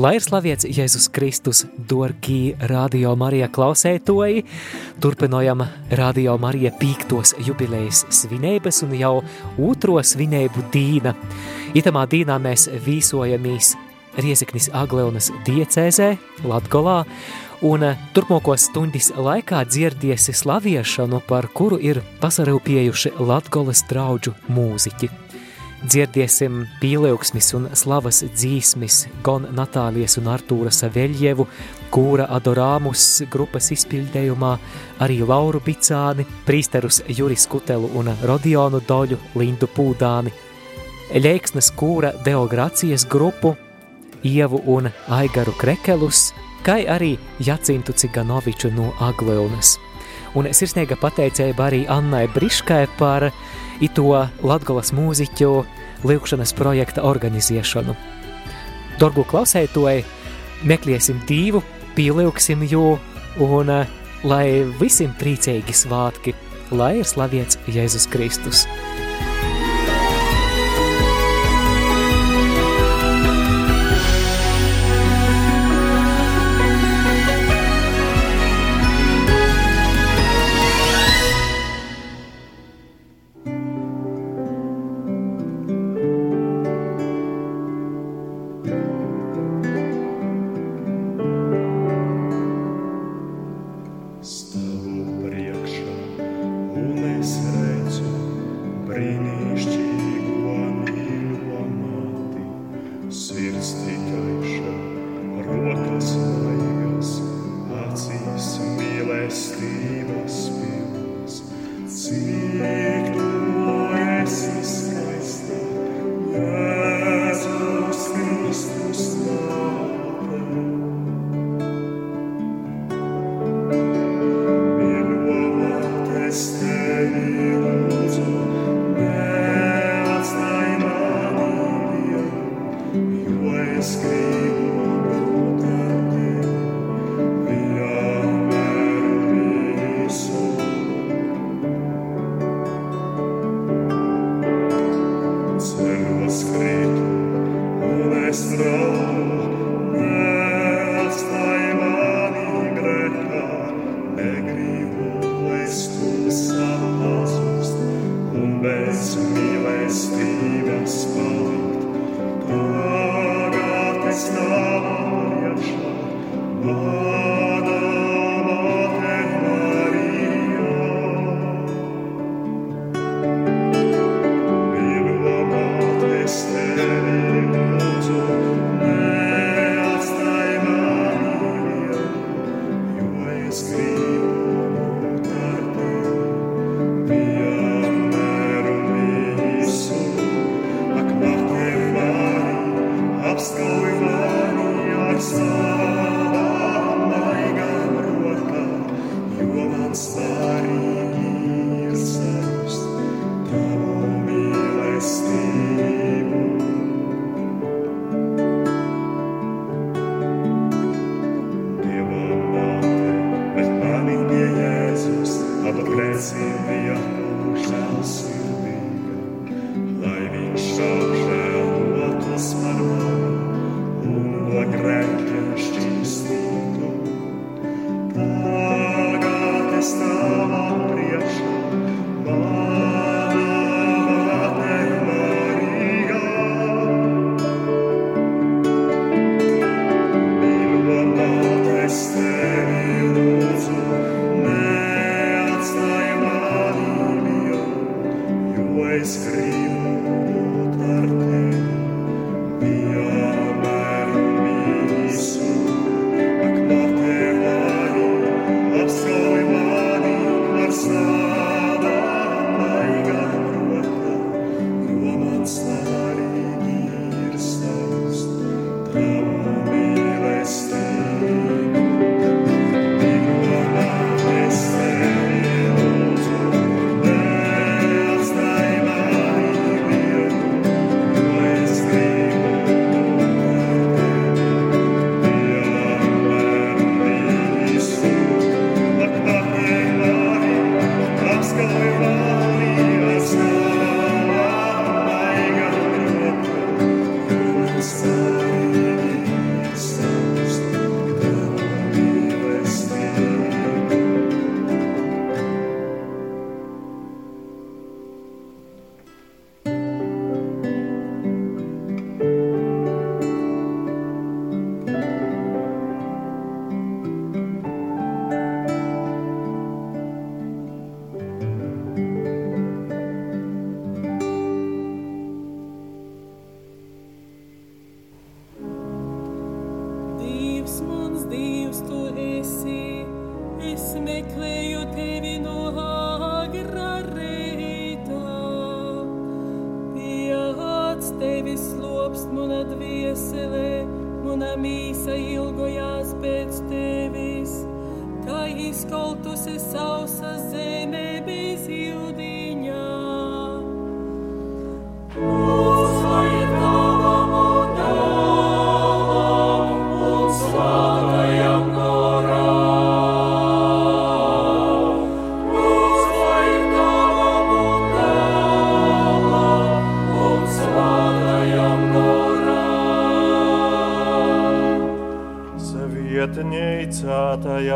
[0.00, 4.40] Lai ir slavēts Jēzus Kristus, Dorkī, Radio Marija klausētoji,
[5.04, 5.66] turpinojam
[5.98, 9.12] Radio Marija pīktos jubilejas svinības un jau
[9.60, 11.12] otro svinēbu dīna.
[11.76, 13.74] Itamā dīnā mēs vīsojamies
[14.16, 16.14] Rieziknis Agleunas diecēzē,
[16.48, 17.02] Latgolā,
[17.60, 17.84] un
[18.16, 25.21] turpmākos stundas laikā dzirdiesi slaviešanu, par kuru ir pasarūpējuši Latgolas draudžu mūziķi.
[25.82, 31.46] Dzirdiesim pīleuksmis un slavas dzīsmis Gon Natālijas un Artūra Saveļjevu,
[31.90, 34.52] kūra Adorāmus grupas izpildējumā,
[35.02, 40.30] arī Lauru Bicāni, prīsterus Juris Kutelu un Rodionu Doļu, Lindu Pūdāni,
[41.18, 43.56] Ļeiksnes kūra Deogrācijas grupu,
[44.22, 46.28] Ievu un Aigaru Krekelus,
[46.62, 49.80] kā arī Jacintu Ciganoviču no Agleunas.
[50.38, 53.32] Un sirsniega pateicēja arī Annai Briškai par
[53.82, 54.06] ito
[54.46, 55.50] Latgolas mūziķu
[56.06, 57.96] lūkšanas projekta organizēšanu.
[59.00, 60.04] Dorgu klausētoji,
[60.68, 61.62] meklēsim divu,
[61.96, 62.86] pielūksim jū
[63.42, 63.74] un
[64.28, 64.46] lai
[64.80, 66.36] visiem priecīgi svātki,
[66.70, 68.66] lai ir slavēts Jēzus Kristus.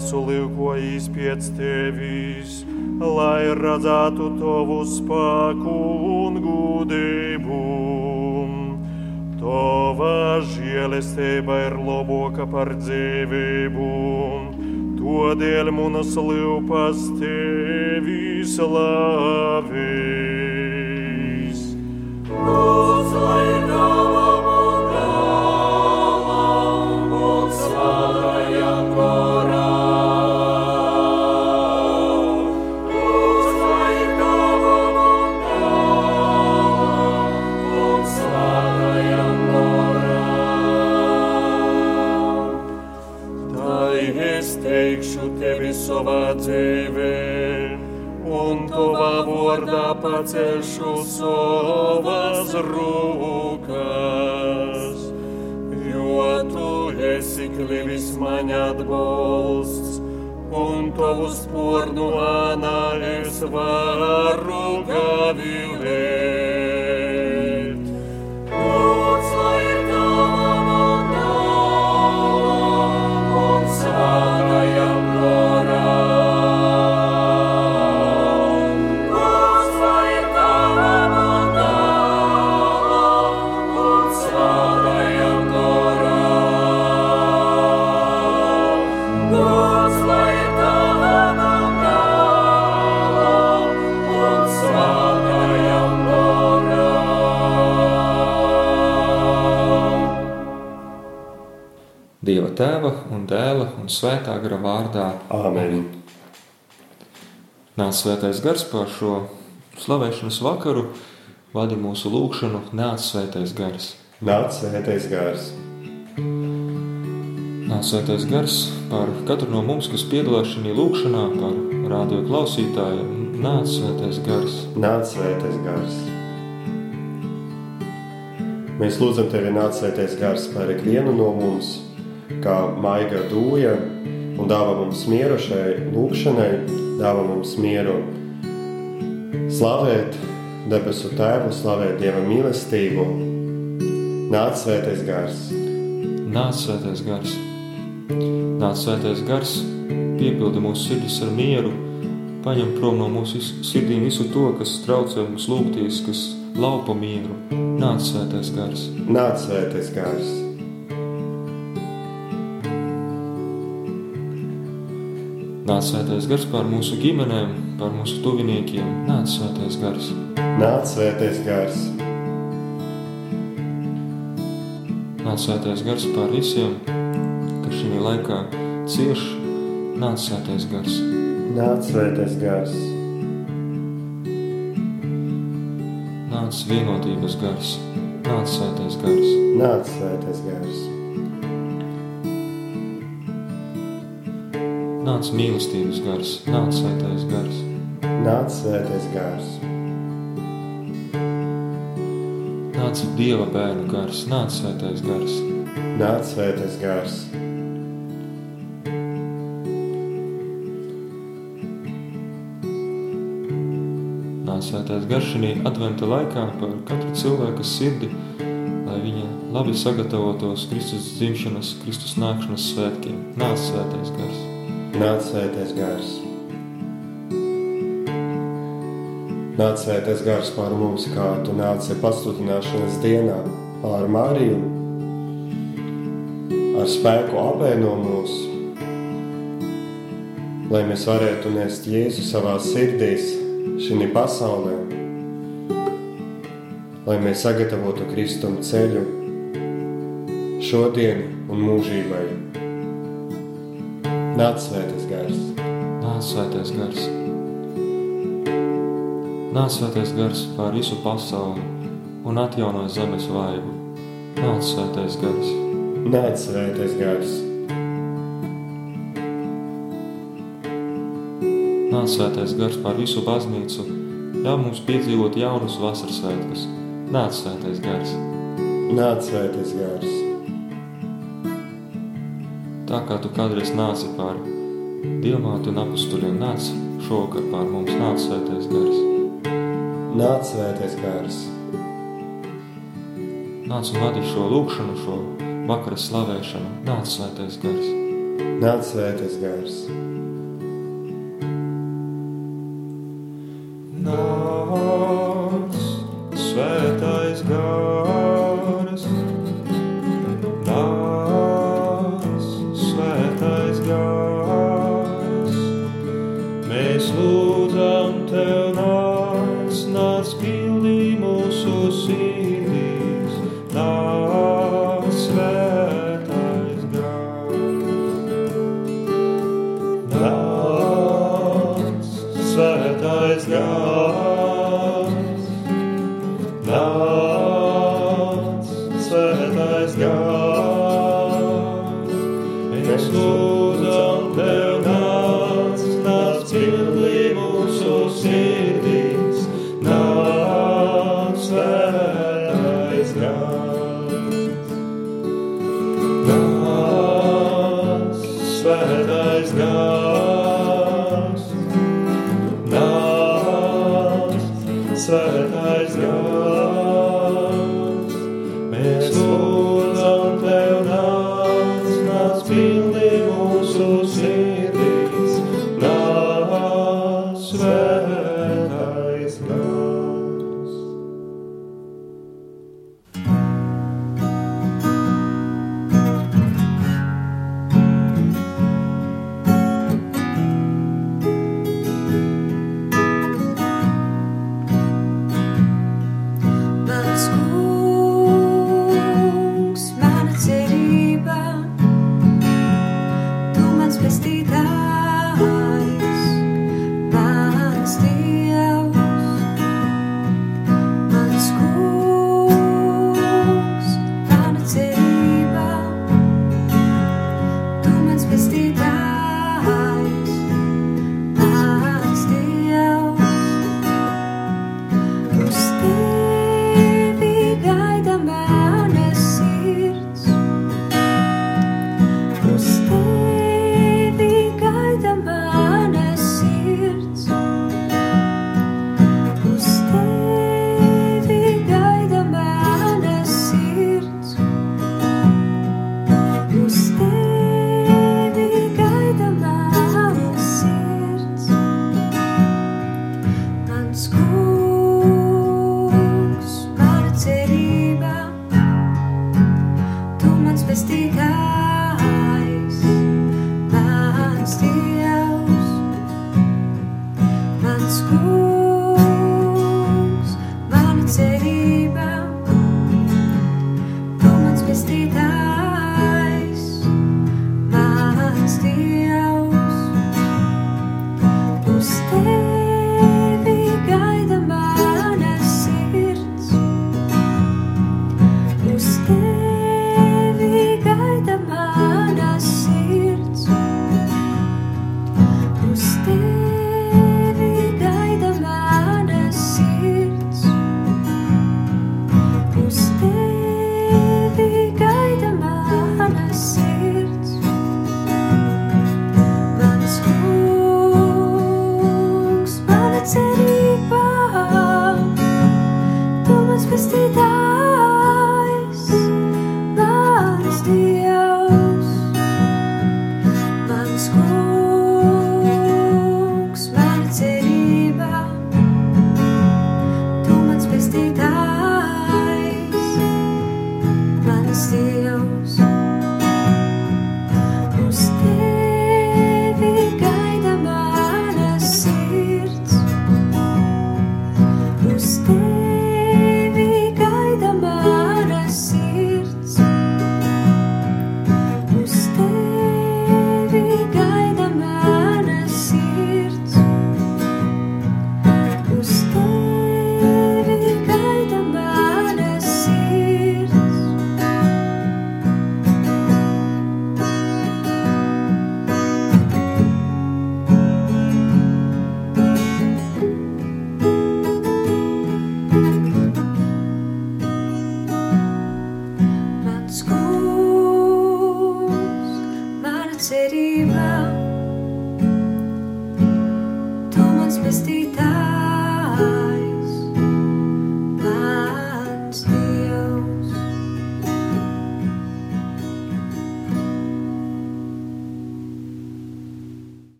[0.00, 2.52] Vietņeicātājas ulīkojas pēc tevis,
[3.00, 5.29] lai redzētu tavu spēku
[63.42, 63.50] es
[104.00, 105.06] svētā gara vārdā.
[105.34, 105.84] Āmen.
[107.76, 109.26] Nāc svētais gars par šo
[109.80, 110.86] slavēšanas vakaru,
[111.54, 113.94] vadi mūsu lūgšanu, nāc svētais gars.
[114.24, 115.50] Nāc svētais gars.
[117.70, 118.56] Nāc svētais gars
[118.90, 121.60] par katru no mums, kas piedalās šajā lūgšanā, par
[121.92, 123.12] radio klausītājiem.
[123.40, 124.56] Nāc svētais gars.
[124.80, 126.00] Nāc svētais gars.
[128.80, 131.89] Mēs lūdzam tevi, nāc svētais gars par ikvienu no mums
[132.44, 133.74] kā maiga dūja
[134.40, 136.50] un dāvā mums mieru šai lūkšanai,
[137.00, 137.98] dāvā mums mieru
[139.50, 140.16] slavēt
[140.70, 143.06] debesu tēvu, slavēt Dieva mīlestību.
[144.30, 145.46] Nāc svētais gars.
[146.30, 147.36] Nāc svētais gars.
[148.60, 149.56] Nāc svētais gars,
[150.20, 151.72] piepildi mūsu sirdis ar mieru,
[152.44, 156.22] paņem prom no mūsu sirdīm visu to, kas traucē mums lūgties, kas
[156.60, 157.40] laupa mieru.
[157.80, 158.86] Nāc svētais gars.
[159.08, 160.49] Nāc svētais gars.
[165.70, 168.88] Nāc svētais gars pār mūsu ģimenēm, pār mūsu tuviniekiem.
[169.06, 170.08] Nāc svētais gars.
[170.58, 171.76] Nāc svētais gars.
[175.22, 176.74] Nāc svētais gars pār visiem,
[177.62, 178.42] kas šajā laikā
[178.90, 179.22] cieš.
[180.02, 180.98] Nāc svētais gars.
[181.54, 182.74] Nāc svētais gars.
[186.34, 187.76] Nāc vienotības gars.
[188.26, 189.36] Nāc svētais gars.
[189.62, 190.89] Nāc svētais gars.
[195.10, 197.56] Nāc mīlestības gars, nāc svētais gars.
[198.22, 199.48] Nāc svētais gars.
[202.76, 205.34] Nāc Dieva bērnu gars, nāc svētais gars.
[205.98, 207.16] Nāc svētais gars.
[214.46, 218.12] Nāc svētais gars šī adventa laikā par katru cilvēku sirdi,
[218.86, 219.26] lai viņa
[219.58, 223.20] labi sagatavotos Kristus dzimšanas, Kristus nākšanas svētkiem.
[223.42, 224.50] Nāc svētais gars.
[224.90, 226.08] Nāc svētais gars.
[229.54, 233.36] Nāc svētais gars pār mums, kā tu nāci pasludināšanas dienā
[233.84, 234.58] pār Mariju,
[236.82, 238.34] ar spēku apēno mūs,
[240.74, 243.30] lai mēs varētu nest Jēzu savā sirdīs
[243.86, 244.76] šī pasaulē,
[247.06, 249.06] lai mēs sagatavotu Kristumu ceļu
[250.66, 252.49] šodien un mūžībai.
[254.40, 255.40] Nāc svētais gars.
[256.00, 257.00] Nāc svētais gars.
[259.52, 261.60] Nāc svētais gars pār visu pasauli
[262.24, 263.74] un atjauno zemes vaigu.
[264.38, 265.50] Nāc svētais gars.
[266.14, 267.36] Nāc svētais gars.
[271.92, 273.84] Nāc svētais gars pār visu baznīcu,
[274.40, 276.64] ļauj mums piedzīvot jaunus vasaras svētkus.
[277.12, 278.16] Nāc svētais gars.
[278.96, 280.19] Nāc svētais gars.
[282.90, 284.40] Tā kā tu kādreiz nāci pār
[285.22, 286.64] diamātu un apustuļiem, nāc
[287.06, 288.96] šovakar pār mums, nāc svētais gars.
[290.18, 291.38] Nāc svētais gars.
[293.70, 295.20] Nāc un vadi šo lūkšanu, šo
[295.70, 296.72] vakara slavēšanu.
[296.90, 297.86] Nāc svētais gars.
[298.58, 299.84] Nāc svētais gars.
[299.86, 300.29] Nāc,
[339.10, 339.96] nāc, svētais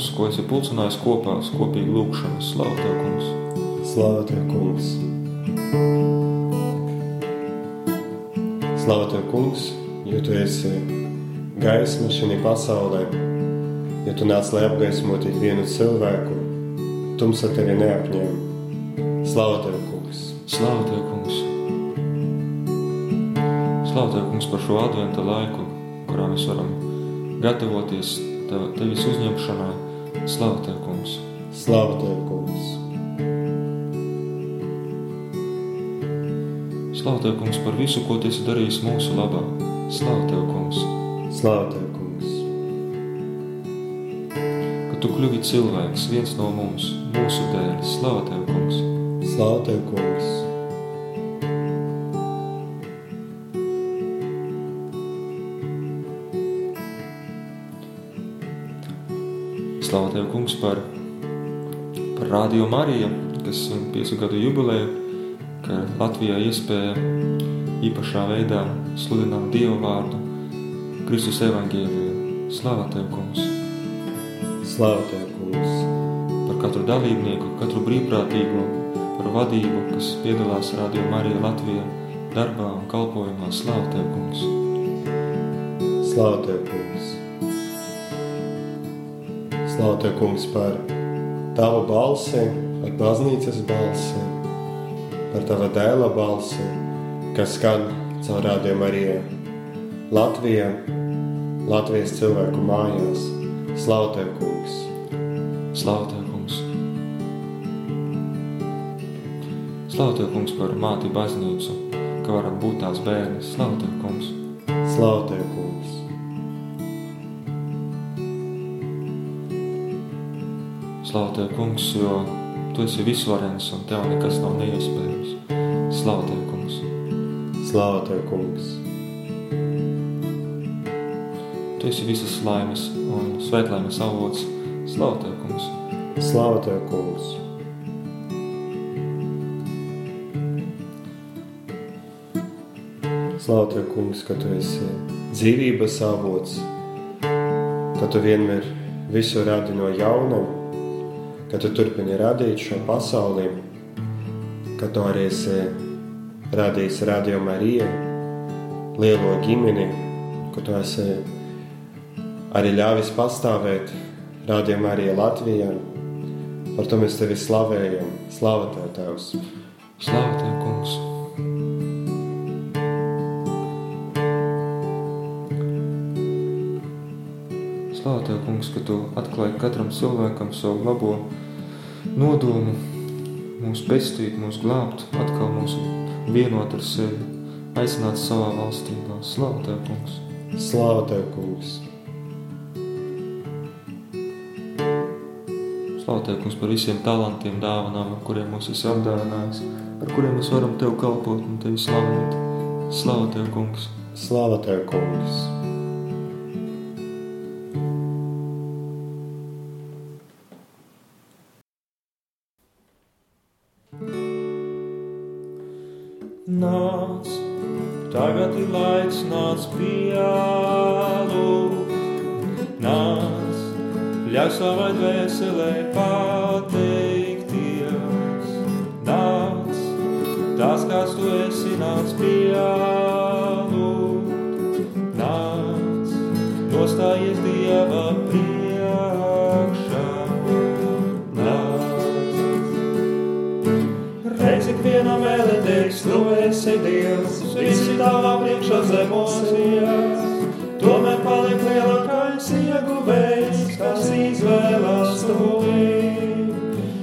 [0.00, 2.40] mums, ko esi pulcinājis kopā uz kopīgu lūgšanu.
[2.40, 3.26] Slavu Tev, Kungs!
[3.90, 4.86] Slava Tev, Kungs!
[8.80, 9.66] Slava Tev, Kungs,
[10.08, 10.72] jo Tu esi
[11.60, 13.02] gaisma šajā pasaulē,
[14.06, 16.38] ja Tu nāc, lai apgaismotu vienu cilvēku,
[17.20, 19.04] tumsa Tevi neapņēma.
[19.28, 20.24] Slava Tev, Kungs!
[20.48, 21.36] Slavu Tev, Kungs!
[23.92, 25.68] Slavu Tev, Kungs, par šo adventa laiku,
[26.08, 26.72] kurā mēs varam
[27.44, 28.16] gatavoties
[28.48, 29.89] tev, Tevis uzņemšanai.
[30.26, 31.18] Slavu Tev, Kungs!
[31.52, 32.64] Slava Tev, Kungs!
[37.00, 39.40] Slavu Tev, Kungs, par visu, ko Tu esi darījis mūsu labā.
[39.88, 40.82] Slavu Tev, Kungs!
[41.40, 42.36] Slava Tev, Kungs!
[44.36, 47.74] Ka Tu kļuvi cilvēks, viens no mums, mūsu dēļ.
[47.96, 48.84] Slavu Tev, Kungs!
[49.32, 50.49] Slava Tev, Kungs!
[59.90, 60.78] Slavu Tev, Kungs, par,
[62.18, 63.08] par Radio Mariju,
[63.42, 64.84] kas ir 5 gadu jubileja,
[65.64, 66.92] ka Latvijā iespēja
[67.88, 68.60] īpašā veidā
[68.94, 70.20] sludināt Dievu vārdu,
[71.08, 72.52] Kristus evangēliju.
[72.54, 73.42] Slavu Tev, Kungs!
[74.76, 75.74] Slava Tev, Kungs!
[76.46, 78.62] Par katru dalībnieku, katru brīvprātīgo,
[78.94, 81.82] par vadību, kas piedalās Radio Marija Latvijā
[82.36, 83.50] darbā un kalpojumā.
[83.50, 84.46] Slavu Tev, Kungs!
[86.14, 87.19] Slava Tev, Kungs!
[89.80, 90.74] Slava Tev, Kungs, par
[91.56, 92.42] Tavu balsi,
[92.82, 94.24] par baznīcas balsi,
[95.32, 96.66] par Tava dēla balsi,
[97.32, 97.86] kas skan
[98.26, 99.06] caur rādiem arī
[100.12, 100.66] Latvijā,
[101.70, 103.24] Latvijas cilvēku mājās.
[103.80, 104.76] Slava Tev, Kungs!
[105.80, 106.60] Slavu Tev, Kungs!
[109.96, 111.78] Slavu Tev, Kungs, par māti baznīcu,
[112.26, 113.40] ka varam būt tās bērni.
[113.54, 114.28] Slavu Tev, Kungs!
[114.92, 115.49] Slava Tev,
[121.10, 122.24] Slavu Tev, Kungs, jo
[122.76, 125.32] Tu esi visvarens un Tev nekas nav neiespējams.
[125.90, 126.76] Slavu Tev, kungs!
[127.66, 128.68] Slāva Tev, kungs!
[131.80, 134.44] Tu esi visas laimes un svētlaimes avots.
[134.92, 135.66] Slavu Tev, kungs!
[136.28, 137.34] Slāva Tev, kungs!
[143.42, 144.86] Slāva Tev, kungs, ka Tu esi
[145.34, 146.54] dzīvības avots,
[147.98, 148.62] ka Tu vienmēr
[149.10, 150.59] visu radi no jauna,
[151.50, 153.48] ka Tu turpini radīt šo pasauli,
[154.78, 155.58] ka Tu arī esi
[156.54, 157.88] radījis Radio Mariju,
[159.02, 159.88] lielo ģimeni,
[160.54, 161.08] ka Tu esi
[162.54, 163.90] arī ļāvis pastāvēt
[164.50, 165.70] Radio Marija Latvijā.
[166.76, 168.16] Par to mēs Tevi slavējam.
[168.30, 169.32] Slava Tev, Tevs!
[170.00, 171.09] Slavu Tev, kungs!
[178.60, 181.12] Kungs, ka Tu atklāji katram cilvēkam savu labo
[182.16, 182.74] nodomu,
[183.60, 185.80] mūs pestīt, mūs glābt, atkal mūsu
[186.28, 187.20] vienot ar sevi,
[187.76, 189.20] aicināt savā valstībā.
[189.22, 190.18] Slavu Tev, kungs!
[190.60, 191.78] Slava Tev, kungs!
[196.04, 199.62] Slavu Tev, kungs, par visiem talantiem, dāvanām, ar kuriem mūs esi apdāvinājis,
[200.00, 202.36] ar kuriem mēs varam Tev kalpot un Tevi slavēt.
[202.92, 203.88] Slavu Tev, kungs!
[204.18, 205.40] Slava Tev, kungs!
[205.40, 205.59] Nāc,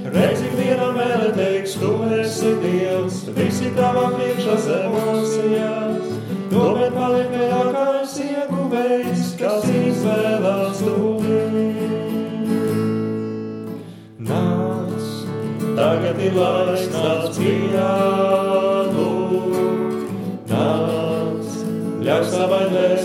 [0.08, 6.06] Reiz ik vienam vēlē teiks, tu esi Dievs, visi tavā priekšā zemos ies.
[6.52, 11.42] Tomēr paliek lielākais ieguvējs, kas izvēlās tuvi.
[14.28, 15.04] Nāc,
[15.78, 17.94] tagad ir laiks, nāc pielūgt.
[20.52, 21.46] Nāc,
[22.08, 22.97] ļauj savai dvēselē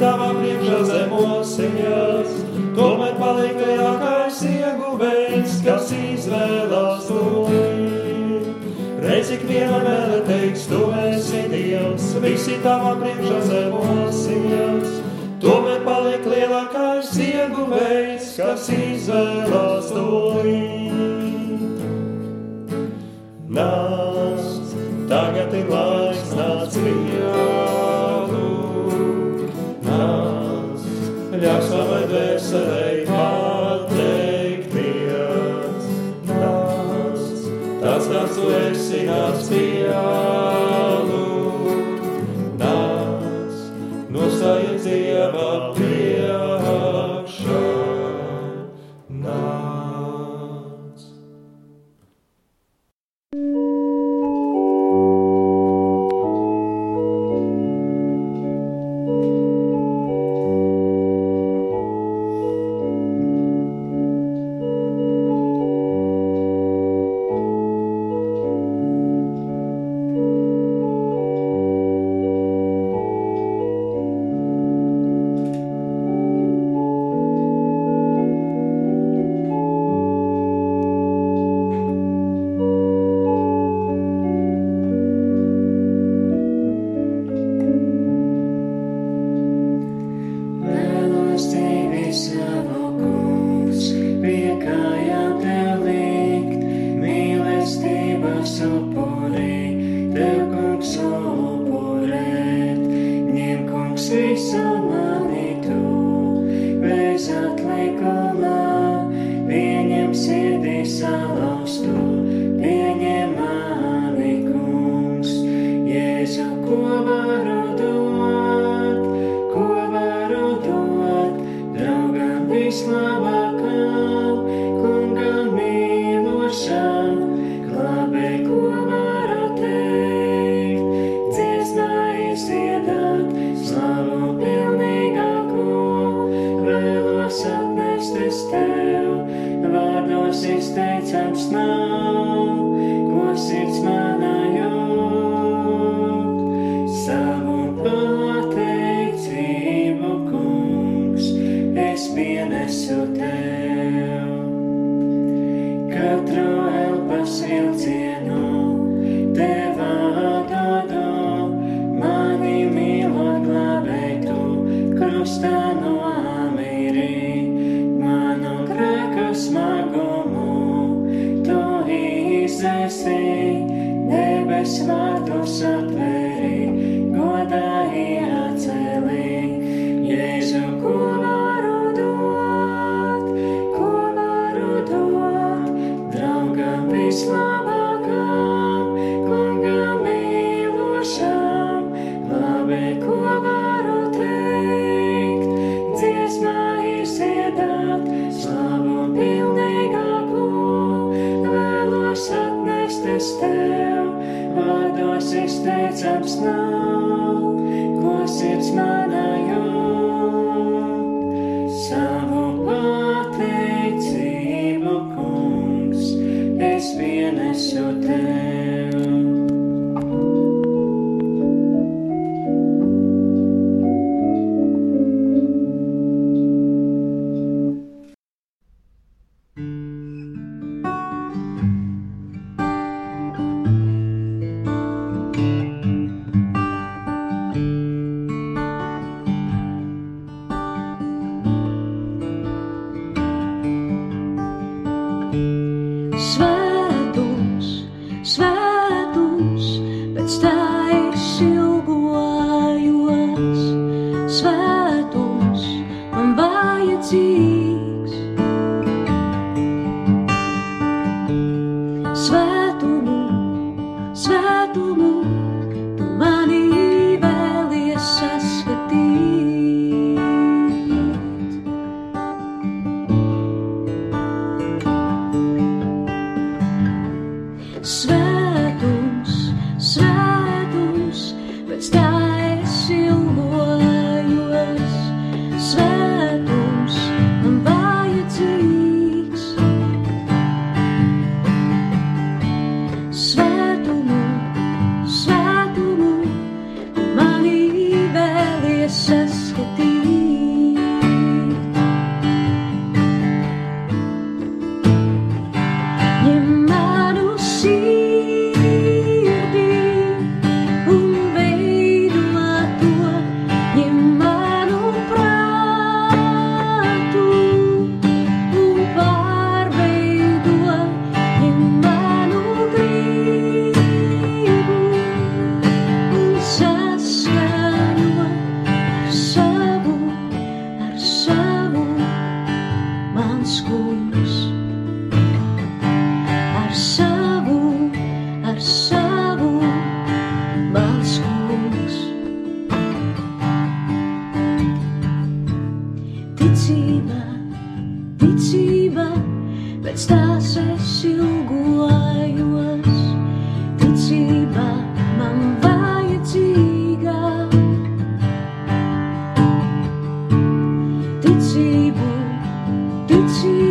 [0.00, 2.36] tavā priekšā zemosies.
[2.78, 7.24] Tomēr paliek lielākais ieguvējs, kas izvēlās to.
[9.02, 14.96] Reiz ik vienam vēlē teiks, tu esi Dievs, visi tavā priekšā zemosies.
[15.42, 20.67] Tomēr paliek lielākais ieguvējs, kas izvēlās to.
[363.18, 363.67] Ticību, tu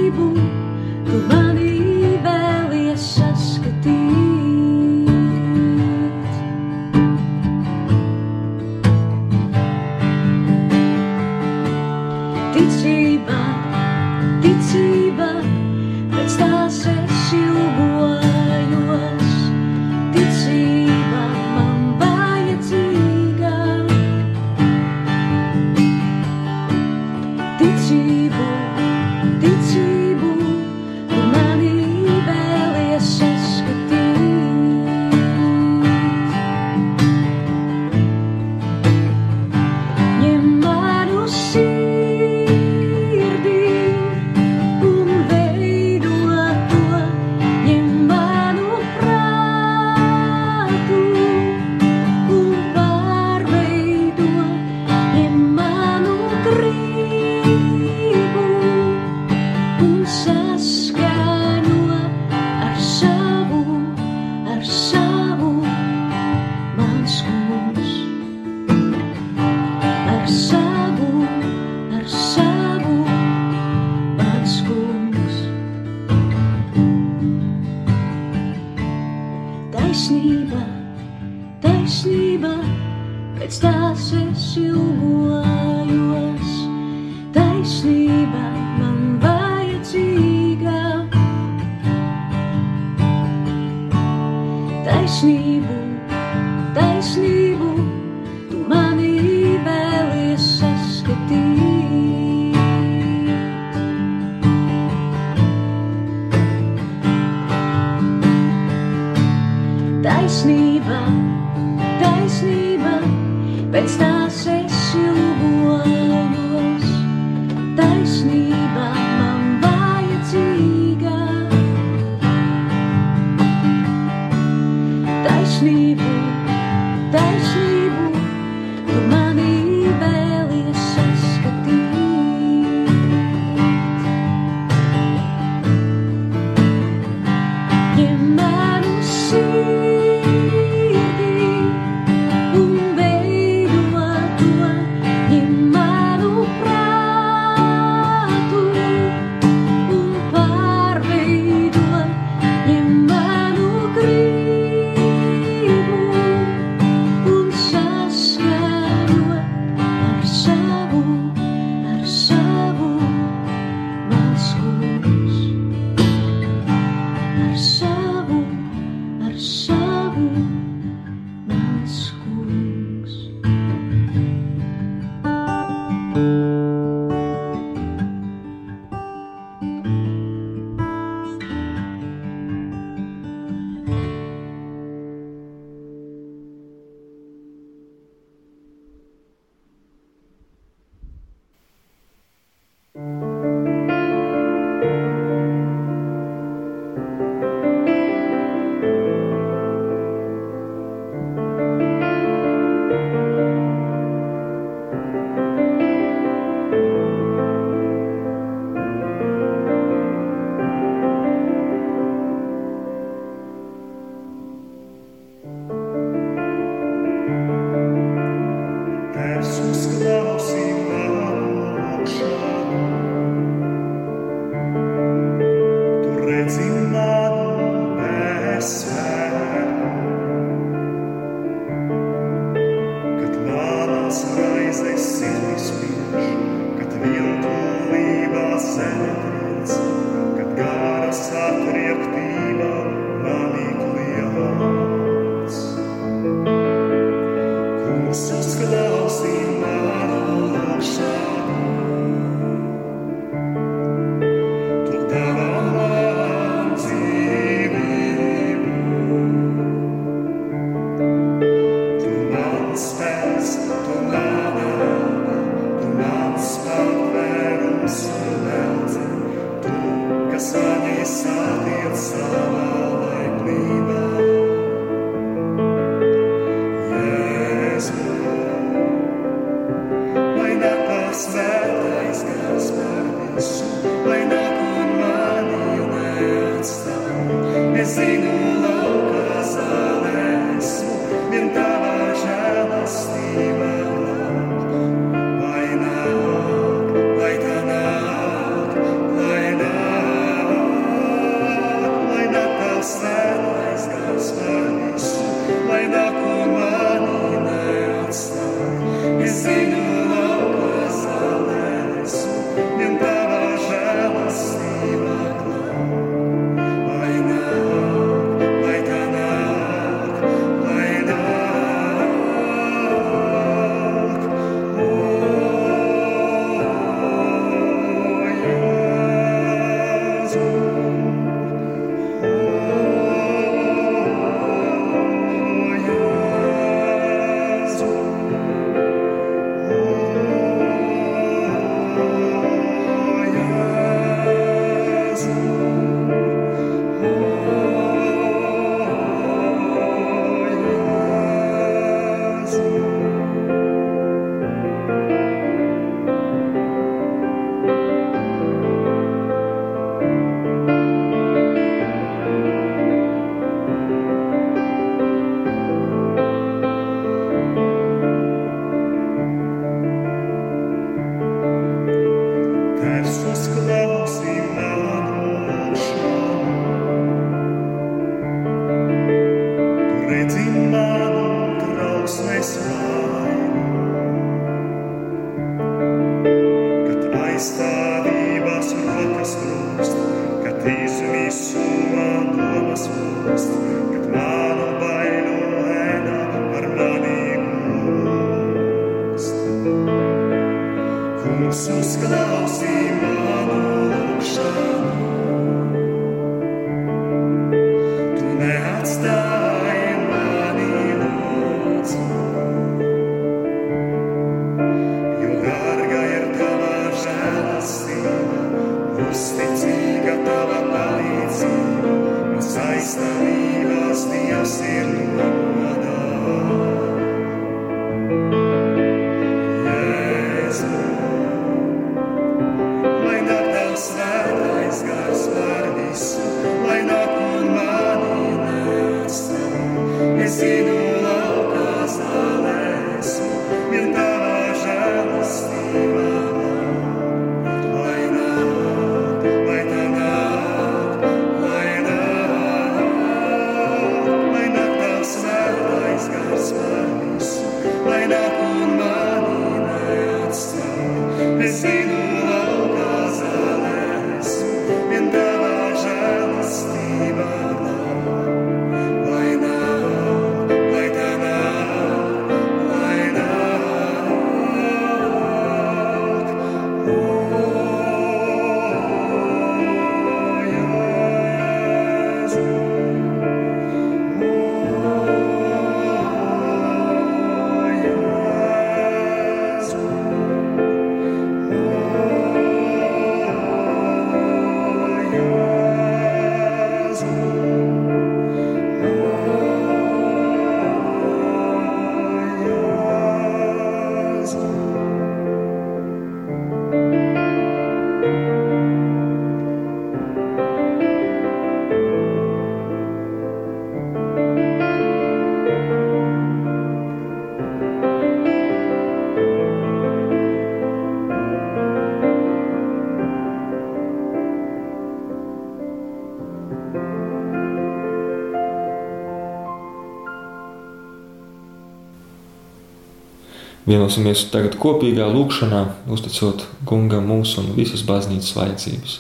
[533.68, 535.57] Vienosimies tagad kopīgā lūkšanā,
[535.91, 538.93] uzticot kungam mūsu un visas baznīcas vajadzības.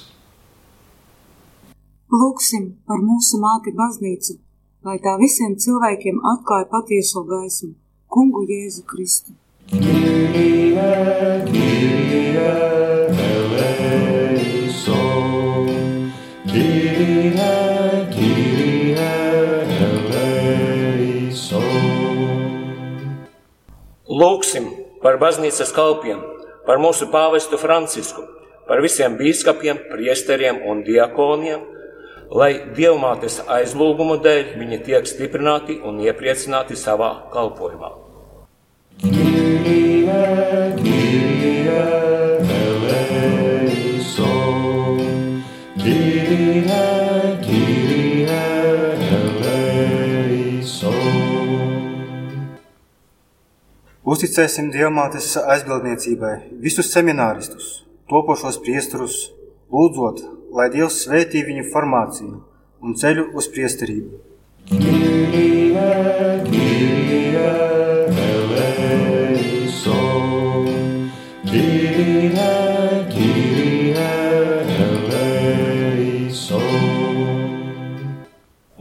[2.11, 4.35] Lūksim par mūsu māti baznīcu,
[4.83, 7.77] lai tā visiem cilvēkiem atklāja patieso gaismu,
[8.11, 9.31] kungu Jēzu Kristu.
[9.71, 10.83] Kyrie,
[11.47, 12.76] Kyrie,
[25.07, 26.17] par baznīcas kalpiem,
[26.67, 28.25] par mūsu pāvestu Francisku,
[28.67, 31.61] par visiem bīskapiem, priesteriem un diakoniem,
[32.35, 37.93] lai Dievmātes aizlūguma dēļ viņi tiek stiprināti un iepriecināti savā kalpošanā.
[54.07, 56.29] Uzticēsim Dievmātes aizbildniecībai
[56.63, 57.65] visus semināristus,
[58.07, 59.17] topošos priesturus,
[59.67, 60.21] lūdzot,
[60.55, 62.37] lai Dievs svētī viņu formāciju
[62.87, 64.21] un ceļu uz priesterību.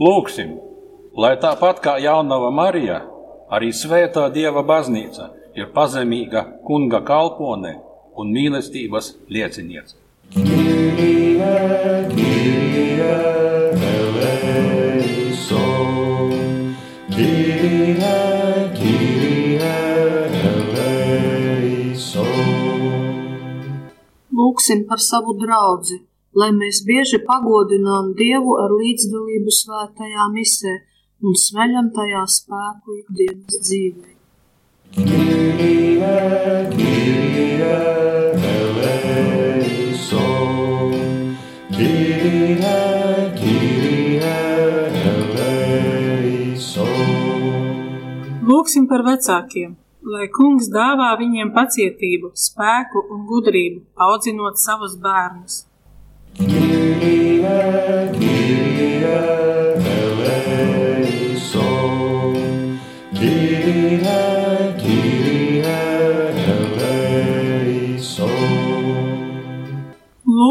[0.07, 0.55] Lūksim,
[1.19, 3.03] lai tāpat kā jaunava Marija,
[3.49, 7.77] arī svētā Dieva baznīca ir pazemīga kunga kalpone
[8.17, 9.95] un mīlestības lieciniece.
[24.37, 26.01] Lūksim par savu draugu,
[26.35, 30.73] lai mēs bieži pagodinām Dievu ar līdzdalību svētajā misē
[31.25, 34.13] un smeļam tajā spēku ikdienas dzīvē.
[48.47, 49.75] Lūksim par vecākiem,
[50.13, 55.65] lai kungs dāvā viņiem pacietību, spēku un gudrību, audzinot savus bērnus.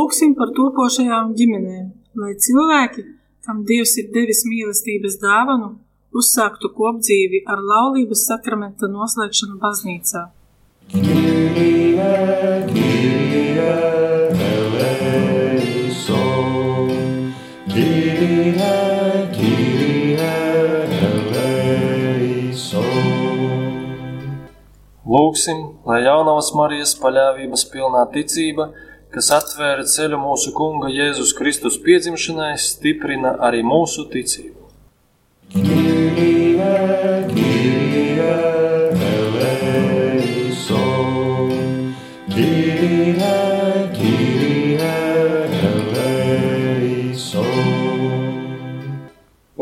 [0.06, 1.86] Lūksim par topošajām ģimenēm,
[2.22, 3.02] lai cilvēki,
[3.42, 5.72] kam Dievs ir devis mīlestības dāvanu,
[6.14, 10.22] uzsāktu kopdzīvi ar laulības sakramenta noslēgšanu baznīcā.
[25.16, 28.70] Lūksim, lai jaunavas Marijas paļāvības pilnā ticība,
[29.16, 34.52] kas atvēra ceļu mūsu Kunga Jēzus Kristus piedzimšanai, stiprina arī mūsu ticību.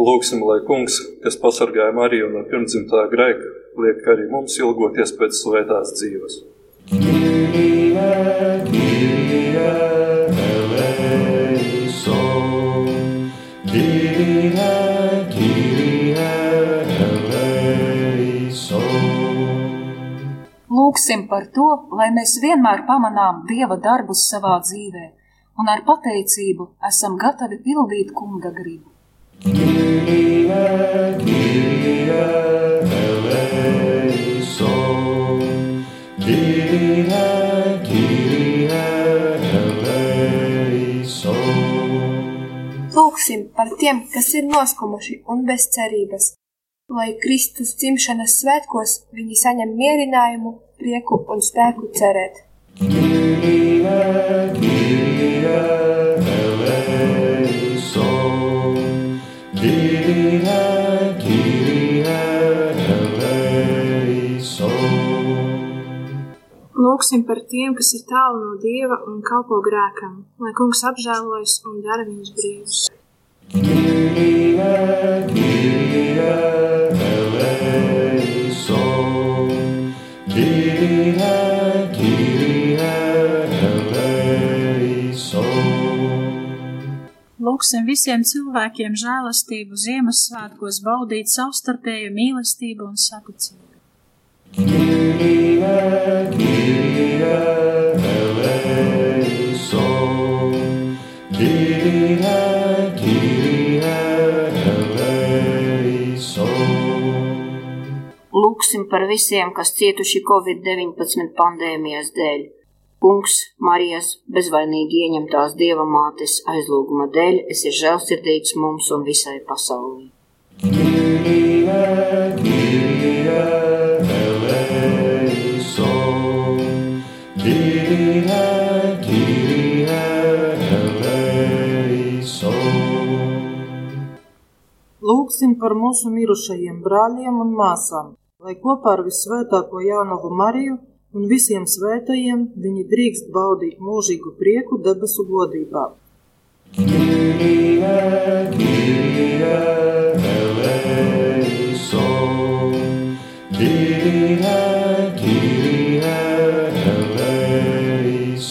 [0.04, 3.46] Lūksim, lai kungs, kas pasargāja Mariju no pirmdzimtā grēka,
[3.86, 6.42] liek arī mums ilgoties pēc svētās dzīves.
[20.74, 21.64] Lūksim par to,
[21.98, 25.06] lai mēs vienmēr pamanām Dieva darbus savā dzīvē
[25.60, 28.90] un ar pateicību esam gatavi pildīt kunga gribu.
[43.24, 46.24] Lūksim par tiem, kas ir noskumuši un bez cerības,
[46.92, 52.42] lai Kristus dzimšanas svētkos viņi saņem mierinājumu, prieku un spēku cerēt.
[66.84, 71.80] Lūksim par tiem, kas ir tālu no Dieva un kalpo grēkam, lai kungs apžēlojas un
[71.88, 72.84] dara viņus brīvus.
[87.44, 93.62] Lūksim visiem cilvēkiem žēlastību Ziemassvētkos baudīt savstarpēju mīlestību un saticību.
[108.54, 112.44] Lūksim par visiem, kas cietuši Covid-19 pandēmijas dēļ.
[113.02, 120.06] Kungs, Marijas bezvainīgi ieņemtās Dieva mātes aizlūguma dēļ, esi žēlsirdīgs mums un visai pasaulē.
[120.62, 121.66] Kyrie
[125.18, 126.04] eleison.
[135.34, 138.14] lūgsim par mūsu mirušajiem brāļiem un māsām,
[138.44, 140.74] lai kopā ar visvētāko Jānovu Mariju
[141.16, 145.84] un visiem svētajiem viņi drīkst baudīt mūžīgu prieku debesu godībā.
[146.74, 147.94] Kyrie,
[148.56, 149.54] Kyrie,
[151.22, 151.94] eleison.
[153.56, 154.58] Kyrie,
[155.22, 156.18] Kyrie,
[156.92, 158.44] eleison.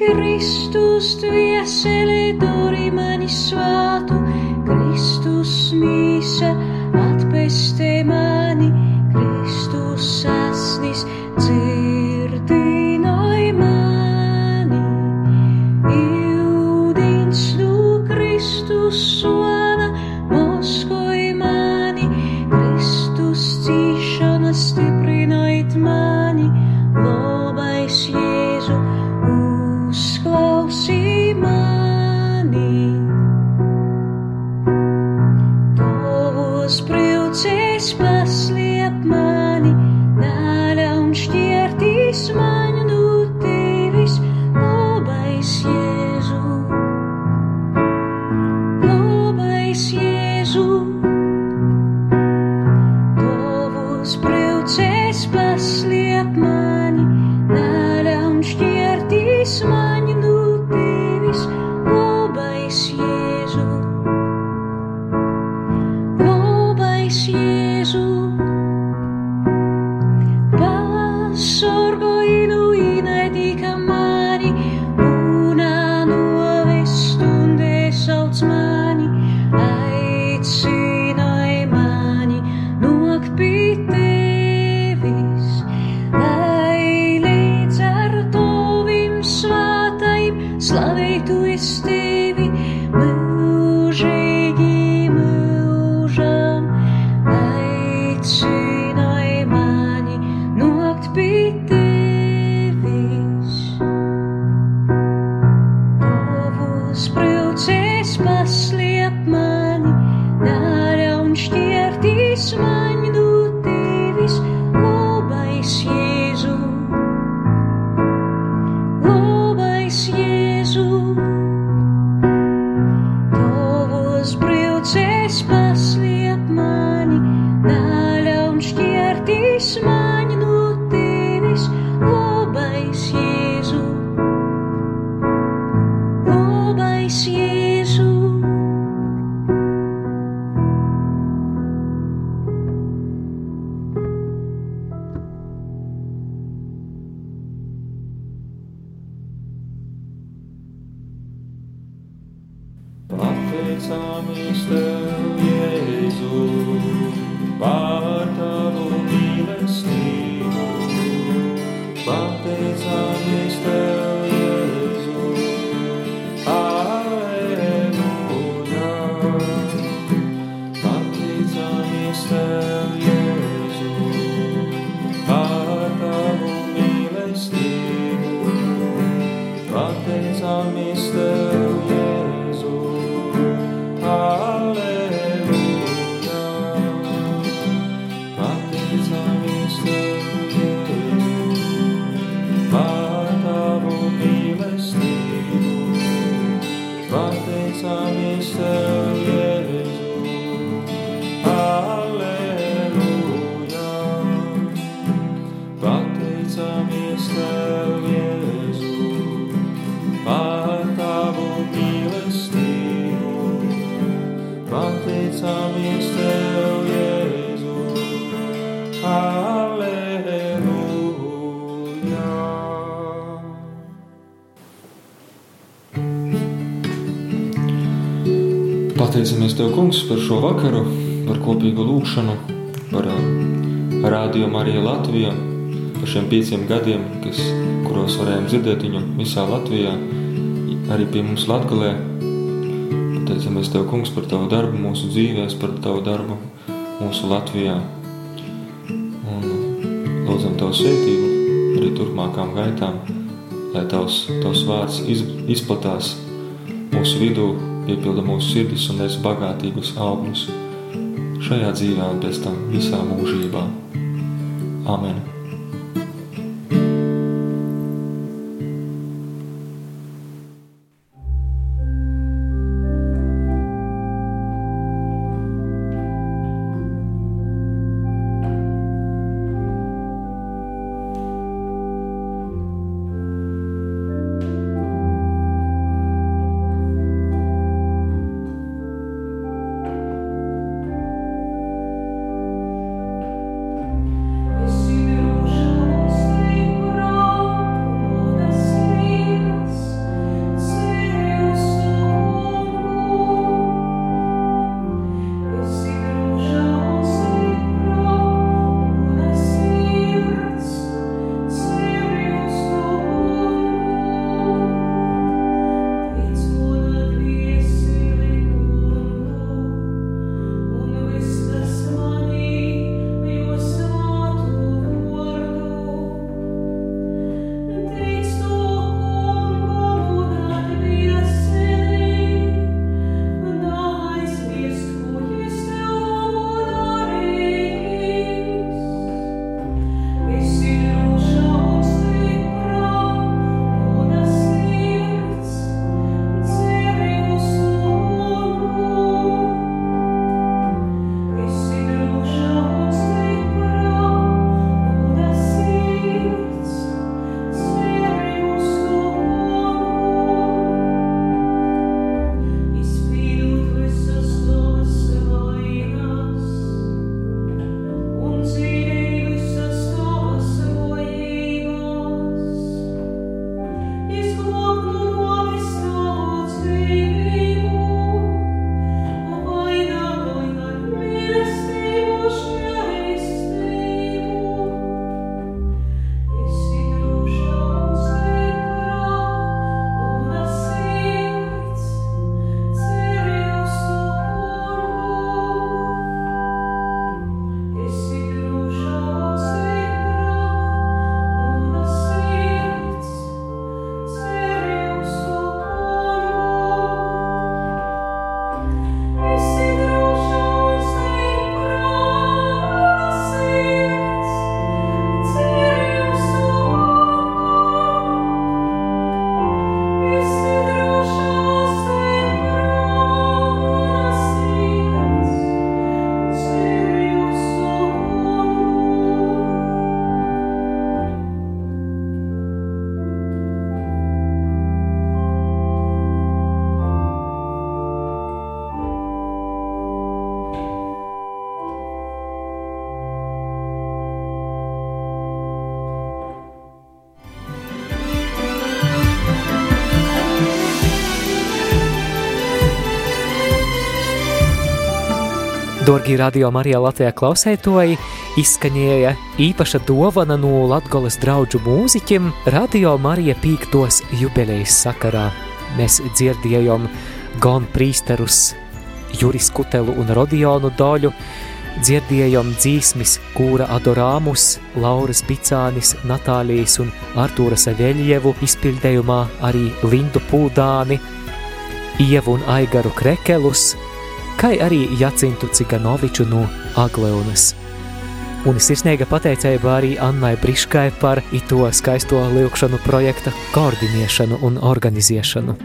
[0.00, 4.16] Kristus dvieseli dori mani svātu,
[4.64, 5.39] Kristus
[5.76, 6.50] mīsa
[6.96, 8.70] atpestē mani,
[9.14, 11.04] Kristus asnis
[11.38, 14.82] dzirdinoj mani.
[15.94, 19.59] Iudins nu Kristus svana,
[124.80, 125.59] gdzieś ma.
[229.00, 230.82] Pateicamies Tev, Kungs, par šo vakaru,
[231.24, 232.34] par kopīgu lūgšanu,
[232.90, 233.06] par
[234.12, 235.30] rādījumu arī Latvijā,
[235.94, 237.40] par šiem pieciem gadiem, kas,
[237.86, 239.94] kuros varējām dzirdēt viņu visā Latvijā,
[240.92, 241.94] arī pie mums Latgalē.
[243.14, 246.36] Pateicamies Tev, Kungs, par Tavu darbu mūsu dzīvēs, par Tavu darbu
[247.00, 247.78] mūsu Latvijā.
[248.90, 249.48] Un
[250.28, 251.32] lūdzam Tavu svētību
[251.80, 253.00] arī turpmākām gaitām,
[253.72, 255.24] lai Tavs, tavs vārds iz,
[255.56, 256.18] izplatās
[256.92, 257.50] mūsu vidū,
[257.90, 260.46] piepilda mūsu sirdis un nes bagātīgus augļus
[261.46, 263.66] šajā dzīvē un pēc tam visā mūžībā.
[264.94, 265.19] Amen.
[455.90, 457.96] Dorgi radio Marijā Latvijā klausētoji
[458.38, 459.10] izskaņēja
[459.42, 465.24] īpaša dovana no Latgolas draudžu mūziķim Radio Marija pīktos jubilejas sakarā.
[465.74, 466.86] Mēs dzirdējām
[467.42, 468.38] gan prīsterus
[469.18, 471.10] Juris Kutelu un Rodionu Doļu,
[471.82, 479.20] dzirdējām dzīsmis Kūra Adorāmus, Lauras Bicānis, Natālijas un Artūra Saveļievu izpildējumā
[479.50, 481.02] arī Lindu Pūdāni,
[482.06, 483.72] Ievu un Aigaru Krekelus–
[484.40, 486.46] kā arī Jacintu Ciganoviču no
[486.80, 487.50] Agleunas.
[488.48, 495.56] Un sirsnīga pateicība arī Annai Briškai par ito skaisto lūkšanu projekta koordinēšanu un organizēšanu.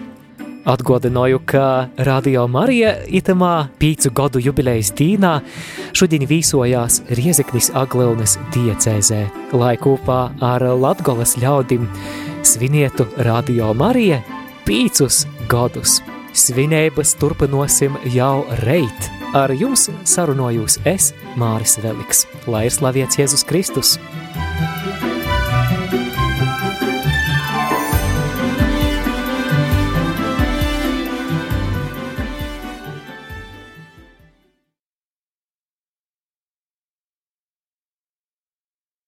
[0.66, 5.38] Atgādināju, ka Radio Marija itamā pīcu gadu jubilejas dīnā
[5.96, 9.22] šodien vīsojās Riezeknis Agleunas diecēzē,
[9.54, 11.86] lai kopā ar Latgolas ļaudim
[12.44, 14.20] svinietu Radio Marija
[14.66, 16.02] pīcus gadus.
[16.36, 19.08] Svinības turpinosim jau reit.
[19.36, 22.26] Ar jums sarunojos es, Māris Veliks.
[22.48, 23.96] Lai ir slavēts Jēzus Kristus!